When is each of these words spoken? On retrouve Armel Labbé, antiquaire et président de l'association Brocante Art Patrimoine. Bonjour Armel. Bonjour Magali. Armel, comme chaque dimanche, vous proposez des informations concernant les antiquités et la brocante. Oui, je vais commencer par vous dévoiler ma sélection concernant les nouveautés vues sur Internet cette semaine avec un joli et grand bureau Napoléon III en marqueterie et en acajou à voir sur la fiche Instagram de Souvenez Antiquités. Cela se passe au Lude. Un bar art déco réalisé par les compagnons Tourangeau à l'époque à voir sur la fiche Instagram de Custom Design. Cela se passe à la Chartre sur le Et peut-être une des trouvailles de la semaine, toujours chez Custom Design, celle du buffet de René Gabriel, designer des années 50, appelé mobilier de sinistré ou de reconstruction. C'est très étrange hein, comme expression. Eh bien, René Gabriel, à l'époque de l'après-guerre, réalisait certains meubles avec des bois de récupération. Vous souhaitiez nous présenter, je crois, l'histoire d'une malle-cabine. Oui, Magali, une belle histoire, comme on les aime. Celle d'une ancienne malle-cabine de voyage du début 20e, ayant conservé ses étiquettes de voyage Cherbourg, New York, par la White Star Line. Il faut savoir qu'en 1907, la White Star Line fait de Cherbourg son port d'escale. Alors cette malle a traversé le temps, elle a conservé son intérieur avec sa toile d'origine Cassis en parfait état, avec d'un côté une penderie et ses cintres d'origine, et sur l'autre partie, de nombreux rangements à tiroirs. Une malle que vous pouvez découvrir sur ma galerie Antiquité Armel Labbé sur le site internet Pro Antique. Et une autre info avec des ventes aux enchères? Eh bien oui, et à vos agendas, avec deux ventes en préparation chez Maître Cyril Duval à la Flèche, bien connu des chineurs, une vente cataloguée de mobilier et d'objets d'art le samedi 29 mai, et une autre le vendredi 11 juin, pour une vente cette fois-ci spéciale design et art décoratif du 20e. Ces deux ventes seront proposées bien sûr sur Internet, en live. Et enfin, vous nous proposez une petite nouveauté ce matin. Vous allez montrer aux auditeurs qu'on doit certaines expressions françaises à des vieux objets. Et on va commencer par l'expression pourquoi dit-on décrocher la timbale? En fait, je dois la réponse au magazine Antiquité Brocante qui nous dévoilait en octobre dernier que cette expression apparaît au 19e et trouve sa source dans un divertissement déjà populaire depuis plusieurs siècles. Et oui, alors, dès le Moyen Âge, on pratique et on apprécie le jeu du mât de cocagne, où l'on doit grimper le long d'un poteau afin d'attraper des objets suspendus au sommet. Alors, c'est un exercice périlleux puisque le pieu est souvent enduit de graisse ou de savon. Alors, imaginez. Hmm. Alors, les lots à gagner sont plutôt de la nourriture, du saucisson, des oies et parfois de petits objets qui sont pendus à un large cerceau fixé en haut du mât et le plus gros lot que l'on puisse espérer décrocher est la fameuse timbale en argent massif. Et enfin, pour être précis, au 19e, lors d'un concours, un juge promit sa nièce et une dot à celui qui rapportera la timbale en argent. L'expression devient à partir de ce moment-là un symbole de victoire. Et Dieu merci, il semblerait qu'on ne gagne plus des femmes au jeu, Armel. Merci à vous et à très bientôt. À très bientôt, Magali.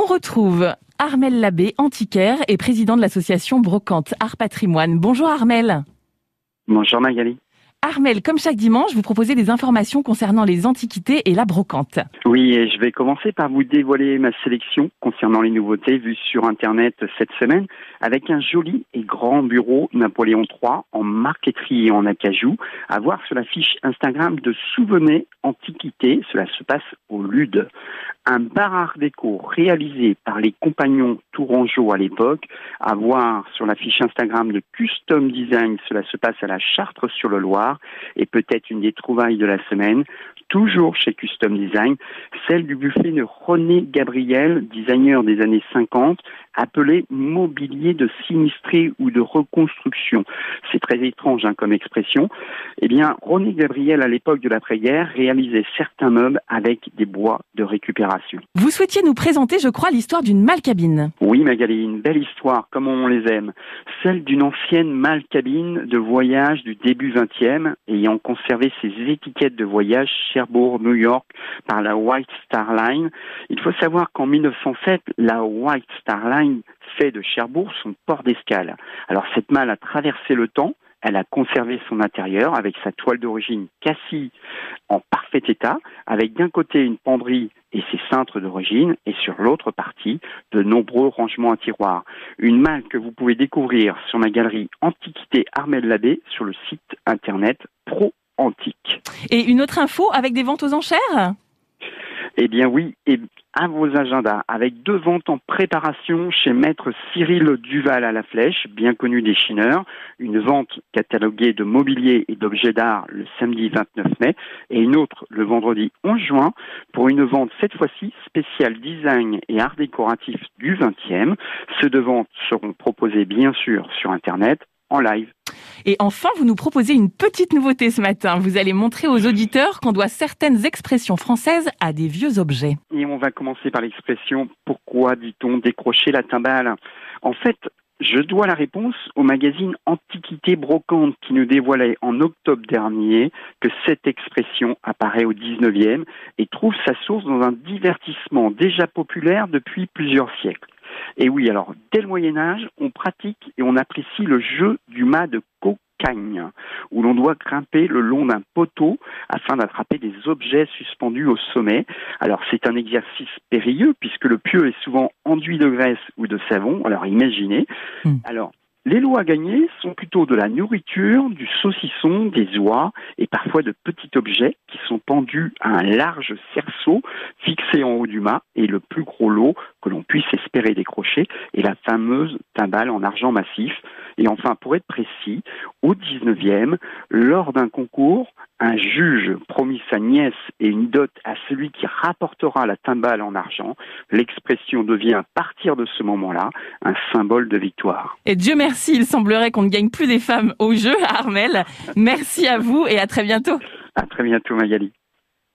On 0.00 0.06
retrouve 0.06 0.76
Armel 1.00 1.40
Labbé, 1.40 1.74
antiquaire 1.76 2.38
et 2.46 2.56
président 2.56 2.94
de 2.94 3.00
l'association 3.00 3.58
Brocante 3.58 4.14
Art 4.20 4.36
Patrimoine. 4.36 4.96
Bonjour 5.00 5.26
Armel. 5.26 5.82
Bonjour 6.68 7.00
Magali. 7.00 7.36
Armel, 7.82 8.22
comme 8.22 8.38
chaque 8.38 8.56
dimanche, 8.56 8.92
vous 8.94 9.02
proposez 9.02 9.36
des 9.36 9.50
informations 9.50 10.02
concernant 10.02 10.44
les 10.44 10.66
antiquités 10.66 11.22
et 11.30 11.34
la 11.34 11.44
brocante. 11.44 12.00
Oui, 12.26 12.52
je 12.70 12.78
vais 12.80 12.90
commencer 12.90 13.30
par 13.30 13.48
vous 13.48 13.62
dévoiler 13.62 14.18
ma 14.18 14.30
sélection 14.42 14.90
concernant 15.00 15.40
les 15.40 15.50
nouveautés 15.50 15.98
vues 15.98 16.18
sur 16.30 16.44
Internet 16.44 16.94
cette 17.18 17.30
semaine 17.38 17.66
avec 18.00 18.30
un 18.30 18.40
joli 18.40 18.84
et 18.94 19.02
grand 19.02 19.42
bureau 19.42 19.88
Napoléon 19.92 20.42
III 20.42 20.82
en 20.92 21.02
marqueterie 21.04 21.86
et 21.86 21.90
en 21.90 22.04
acajou 22.04 22.56
à 22.88 22.98
voir 22.98 23.24
sur 23.26 23.36
la 23.36 23.44
fiche 23.44 23.76
Instagram 23.84 24.40
de 24.40 24.54
Souvenez 24.74 25.26
Antiquités. 25.44 26.20
Cela 26.32 26.46
se 26.58 26.64
passe 26.64 26.82
au 27.08 27.22
Lude. 27.22 27.68
Un 28.26 28.40
bar 28.40 28.74
art 28.74 28.94
déco 28.98 29.38
réalisé 29.38 30.16
par 30.24 30.38
les 30.38 30.52
compagnons 30.60 31.18
Tourangeau 31.32 31.92
à 31.92 31.96
l'époque 31.96 32.44
à 32.80 32.94
voir 32.94 33.44
sur 33.54 33.64
la 33.64 33.74
fiche 33.74 34.00
Instagram 34.02 34.52
de 34.52 34.62
Custom 34.72 35.32
Design. 35.32 35.78
Cela 35.88 36.02
se 36.02 36.16
passe 36.16 36.36
à 36.42 36.46
la 36.46 36.58
Chartre 36.58 37.10
sur 37.10 37.30
le 37.30 37.38
Et 38.16 38.26
peut-être 38.26 38.70
une 38.70 38.80
des 38.80 38.92
trouvailles 38.92 39.36
de 39.36 39.46
la 39.46 39.58
semaine, 39.68 40.04
toujours 40.48 40.96
chez 40.96 41.14
Custom 41.14 41.56
Design, 41.56 41.96
celle 42.46 42.66
du 42.66 42.76
buffet 42.76 43.10
de 43.10 43.22
René 43.22 43.84
Gabriel, 43.88 44.66
designer 44.68 45.22
des 45.22 45.40
années 45.40 45.62
50, 45.72 46.20
appelé 46.58 47.04
mobilier 47.08 47.94
de 47.94 48.10
sinistré 48.26 48.92
ou 48.98 49.10
de 49.10 49.20
reconstruction. 49.20 50.24
C'est 50.72 50.80
très 50.80 50.98
étrange 51.06 51.44
hein, 51.44 51.54
comme 51.56 51.72
expression. 51.72 52.28
Eh 52.82 52.88
bien, 52.88 53.16
René 53.22 53.52
Gabriel, 53.52 54.02
à 54.02 54.08
l'époque 54.08 54.40
de 54.40 54.48
l'après-guerre, 54.48 55.10
réalisait 55.14 55.64
certains 55.76 56.10
meubles 56.10 56.40
avec 56.48 56.90
des 56.96 57.06
bois 57.06 57.40
de 57.54 57.62
récupération. 57.62 58.40
Vous 58.54 58.70
souhaitiez 58.70 59.02
nous 59.02 59.14
présenter, 59.14 59.58
je 59.60 59.68
crois, 59.68 59.90
l'histoire 59.90 60.22
d'une 60.22 60.42
malle-cabine. 60.42 61.10
Oui, 61.20 61.42
Magali, 61.44 61.82
une 61.84 62.00
belle 62.00 62.22
histoire, 62.22 62.68
comme 62.70 62.88
on 62.88 63.06
les 63.06 63.30
aime. 63.32 63.52
Celle 64.02 64.24
d'une 64.24 64.42
ancienne 64.42 64.90
malle-cabine 64.90 65.86
de 65.86 65.98
voyage 65.98 66.64
du 66.64 66.74
début 66.74 67.12
20e, 67.12 67.74
ayant 67.86 68.18
conservé 68.18 68.72
ses 68.82 68.92
étiquettes 69.06 69.54
de 69.54 69.64
voyage 69.64 70.10
Cherbourg, 70.38 70.78
New 70.80 70.94
York, 70.94 71.26
par 71.66 71.82
la 71.82 71.96
White 71.96 72.30
Star 72.44 72.72
Line. 72.72 73.10
Il 73.50 73.58
faut 73.60 73.72
savoir 73.80 74.12
qu'en 74.12 74.26
1907, 74.26 75.02
la 75.18 75.42
White 75.42 75.88
Star 76.00 76.28
Line 76.28 76.62
fait 76.96 77.10
de 77.10 77.22
Cherbourg 77.22 77.72
son 77.82 77.96
port 78.06 78.22
d'escale. 78.22 78.76
Alors 79.08 79.24
cette 79.34 79.50
malle 79.50 79.70
a 79.70 79.76
traversé 79.76 80.34
le 80.34 80.46
temps, 80.46 80.74
elle 81.02 81.16
a 81.16 81.24
conservé 81.24 81.80
son 81.88 82.00
intérieur 82.00 82.56
avec 82.56 82.76
sa 82.84 82.92
toile 82.92 83.18
d'origine 83.18 83.66
Cassis 83.80 84.30
en 84.88 85.00
parfait 85.10 85.42
état, 85.48 85.78
avec 86.06 86.34
d'un 86.34 86.50
côté 86.50 86.82
une 86.82 86.98
penderie 86.98 87.50
et 87.72 87.82
ses 87.90 88.00
cintres 88.10 88.38
d'origine, 88.38 88.94
et 89.06 89.14
sur 89.24 89.34
l'autre 89.40 89.72
partie, 89.72 90.20
de 90.52 90.62
nombreux 90.62 91.08
rangements 91.08 91.52
à 91.52 91.56
tiroirs. 91.56 92.04
Une 92.38 92.60
malle 92.60 92.84
que 92.84 92.96
vous 92.96 93.12
pouvez 93.12 93.34
découvrir 93.34 93.96
sur 94.08 94.20
ma 94.20 94.30
galerie 94.30 94.70
Antiquité 94.82 95.46
Armel 95.52 95.86
Labbé 95.86 96.20
sur 96.30 96.44
le 96.44 96.54
site 96.68 96.96
internet 97.06 97.58
Pro 97.84 98.12
Antique. 98.38 99.02
Et 99.30 99.44
une 99.44 99.60
autre 99.60 99.78
info 99.78 100.08
avec 100.12 100.32
des 100.32 100.42
ventes 100.42 100.62
aux 100.62 100.72
enchères? 100.72 101.34
Eh 102.40 102.46
bien 102.46 102.68
oui, 102.68 102.94
et 103.06 103.18
à 103.52 103.66
vos 103.66 103.96
agendas, 103.96 104.42
avec 104.46 104.84
deux 104.84 104.98
ventes 104.98 105.28
en 105.28 105.38
préparation 105.38 106.30
chez 106.30 106.52
Maître 106.52 106.92
Cyril 107.12 107.56
Duval 107.56 108.04
à 108.04 108.12
la 108.12 108.22
Flèche, 108.22 108.68
bien 108.70 108.94
connu 108.94 109.22
des 109.22 109.34
chineurs, 109.34 109.84
une 110.20 110.38
vente 110.38 110.78
cataloguée 110.92 111.52
de 111.52 111.64
mobilier 111.64 112.24
et 112.28 112.36
d'objets 112.36 112.72
d'art 112.72 113.06
le 113.08 113.26
samedi 113.40 113.70
29 113.70 114.20
mai, 114.20 114.36
et 114.70 114.78
une 114.80 114.94
autre 114.94 115.26
le 115.30 115.42
vendredi 115.44 115.90
11 116.04 116.20
juin, 116.20 116.52
pour 116.92 117.08
une 117.08 117.24
vente 117.24 117.50
cette 117.60 117.74
fois-ci 117.74 118.14
spéciale 118.26 118.78
design 118.78 119.40
et 119.48 119.60
art 119.60 119.74
décoratif 119.76 120.40
du 120.58 120.76
20e. 120.76 121.34
Ces 121.80 121.90
deux 121.90 122.02
ventes 122.02 122.28
seront 122.48 122.72
proposées 122.72 123.24
bien 123.24 123.52
sûr 123.52 123.88
sur 123.98 124.12
Internet, 124.12 124.60
en 124.90 125.00
live. 125.00 125.28
Et 125.88 125.96
enfin, 126.00 126.28
vous 126.36 126.44
nous 126.44 126.54
proposez 126.54 126.92
une 126.92 127.10
petite 127.10 127.54
nouveauté 127.54 127.90
ce 127.90 128.02
matin. 128.02 128.38
Vous 128.38 128.58
allez 128.58 128.74
montrer 128.74 129.08
aux 129.08 129.26
auditeurs 129.26 129.80
qu'on 129.80 129.92
doit 129.92 130.08
certaines 130.08 130.66
expressions 130.66 131.16
françaises 131.16 131.70
à 131.80 131.94
des 131.94 132.08
vieux 132.08 132.38
objets. 132.38 132.76
Et 132.94 133.06
on 133.06 133.16
va 133.16 133.30
commencer 133.30 133.70
par 133.70 133.80
l'expression 133.80 134.50
pourquoi 134.66 135.16
dit-on 135.16 135.56
décrocher 135.56 136.12
la 136.12 136.22
timbale? 136.22 136.74
En 137.22 137.32
fait, 137.32 137.56
je 138.00 138.18
dois 138.18 138.46
la 138.46 138.52
réponse 138.52 138.96
au 139.16 139.22
magazine 139.22 139.76
Antiquité 139.86 140.56
Brocante 140.56 141.14
qui 141.26 141.32
nous 141.32 141.46
dévoilait 141.46 141.96
en 142.02 142.20
octobre 142.20 142.66
dernier 142.68 143.32
que 143.60 143.68
cette 143.86 144.06
expression 144.06 144.76
apparaît 144.82 145.24
au 145.24 145.32
19e 145.32 146.04
et 146.36 146.46
trouve 146.48 146.74
sa 146.84 146.92
source 147.06 147.24
dans 147.24 147.40
un 147.40 147.52
divertissement 147.52 148.50
déjà 148.50 148.86
populaire 148.86 149.48
depuis 149.48 149.86
plusieurs 149.86 150.30
siècles. 150.42 150.68
Et 151.16 151.28
oui, 151.28 151.48
alors, 151.48 151.74
dès 151.92 152.00
le 152.00 152.08
Moyen 152.08 152.36
Âge, 152.36 152.68
on 152.78 152.90
pratique 152.90 153.52
et 153.56 153.62
on 153.62 153.76
apprécie 153.76 154.22
le 154.22 154.40
jeu 154.40 154.78
du 154.88 155.04
mât 155.04 155.26
de 155.26 155.42
cocagne, 155.60 156.44
où 156.90 157.02
l'on 157.02 157.14
doit 157.14 157.34
grimper 157.34 157.86
le 157.86 158.00
long 158.00 158.26
d'un 158.26 158.42
poteau 158.54 158.98
afin 159.28 159.56
d'attraper 159.56 159.98
des 159.98 160.14
objets 160.26 160.68
suspendus 160.76 161.26
au 161.26 161.36
sommet. 161.52 161.86
Alors, 162.20 162.40
c'est 162.50 162.66
un 162.66 162.76
exercice 162.76 163.28
périlleux 163.50 163.94
puisque 163.98 164.24
le 164.24 164.38
pieu 164.38 164.68
est 164.68 164.82
souvent 164.82 165.10
enduit 165.24 165.58
de 165.58 165.68
graisse 165.68 165.98
ou 166.16 166.26
de 166.26 166.38
savon. 166.48 166.82
Alors, 166.84 167.06
imaginez. 167.06 167.66
Hmm. 168.04 168.16
Alors, 168.24 168.52
les 168.88 169.00
lots 169.00 169.18
à 169.18 169.24
gagner 169.24 169.68
sont 169.82 169.92
plutôt 169.92 170.24
de 170.24 170.34
la 170.34 170.48
nourriture, 170.48 171.28
du 171.28 171.46
saucisson, 171.60 172.26
des 172.26 172.56
oies 172.56 172.90
et 173.18 173.26
parfois 173.26 173.60
de 173.60 173.74
petits 173.84 174.10
objets 174.16 174.56
qui 174.66 174.78
sont 174.88 174.98
pendus 174.98 175.52
à 175.60 175.68
un 175.68 175.82
large 175.82 176.34
cerceau 176.54 177.02
fixé 177.40 177.84
en 177.84 177.90
haut 177.90 178.06
du 178.06 178.20
mât 178.20 178.40
et 178.56 178.66
le 178.66 178.80
plus 178.80 179.04
gros 179.04 179.28
lot 179.28 179.54
que 179.82 179.90
l'on 179.90 180.02
puisse 180.02 180.24
espérer 180.32 180.74
décrocher 180.74 181.26
est 181.52 181.62
la 181.62 181.74
fameuse 181.86 182.38
timbale 182.54 182.88
en 182.88 183.02
argent 183.02 183.30
massif. 183.30 183.74
Et 184.18 184.28
enfin, 184.28 184.56
pour 184.60 184.76
être 184.76 184.86
précis, 184.86 185.42
au 185.82 185.94
19e, 185.94 186.76
lors 187.10 187.52
d'un 187.52 187.68
concours, 187.68 188.28
un 188.60 188.76
juge 188.76 189.36
promit 189.48 189.80
sa 189.90 189.98
nièce 189.98 190.34
et 190.58 190.66
une 190.66 190.88
dot 190.88 191.10
à 191.24 191.34
celui 191.48 191.70
qui 191.70 191.86
rapportera 191.86 192.66
la 192.66 192.76
timbale 192.76 193.22
en 193.22 193.34
argent. 193.34 193.76
L'expression 194.10 194.82
devient 194.82 195.14
à 195.14 195.24
partir 195.34 195.76
de 195.76 195.86
ce 195.96 196.02
moment-là 196.02 196.50
un 196.84 196.94
symbole 197.12 197.48
de 197.48 197.56
victoire. 197.56 198.18
Et 198.26 198.34
Dieu 198.34 198.56
merci, 198.56 198.96
il 198.96 199.04
semblerait 199.04 199.50
qu'on 199.50 199.62
ne 199.62 199.68
gagne 199.68 199.90
plus 199.90 200.08
des 200.08 200.18
femmes 200.18 200.54
au 200.58 200.74
jeu, 200.74 200.94
Armel. 201.08 201.64
Merci 201.96 202.46
à 202.48 202.58
vous 202.58 202.86
et 202.88 202.98
à 202.98 203.06
très 203.06 203.22
bientôt. 203.22 203.58
À 203.94 204.06
très 204.06 204.24
bientôt, 204.24 204.56
Magali. 204.56 204.92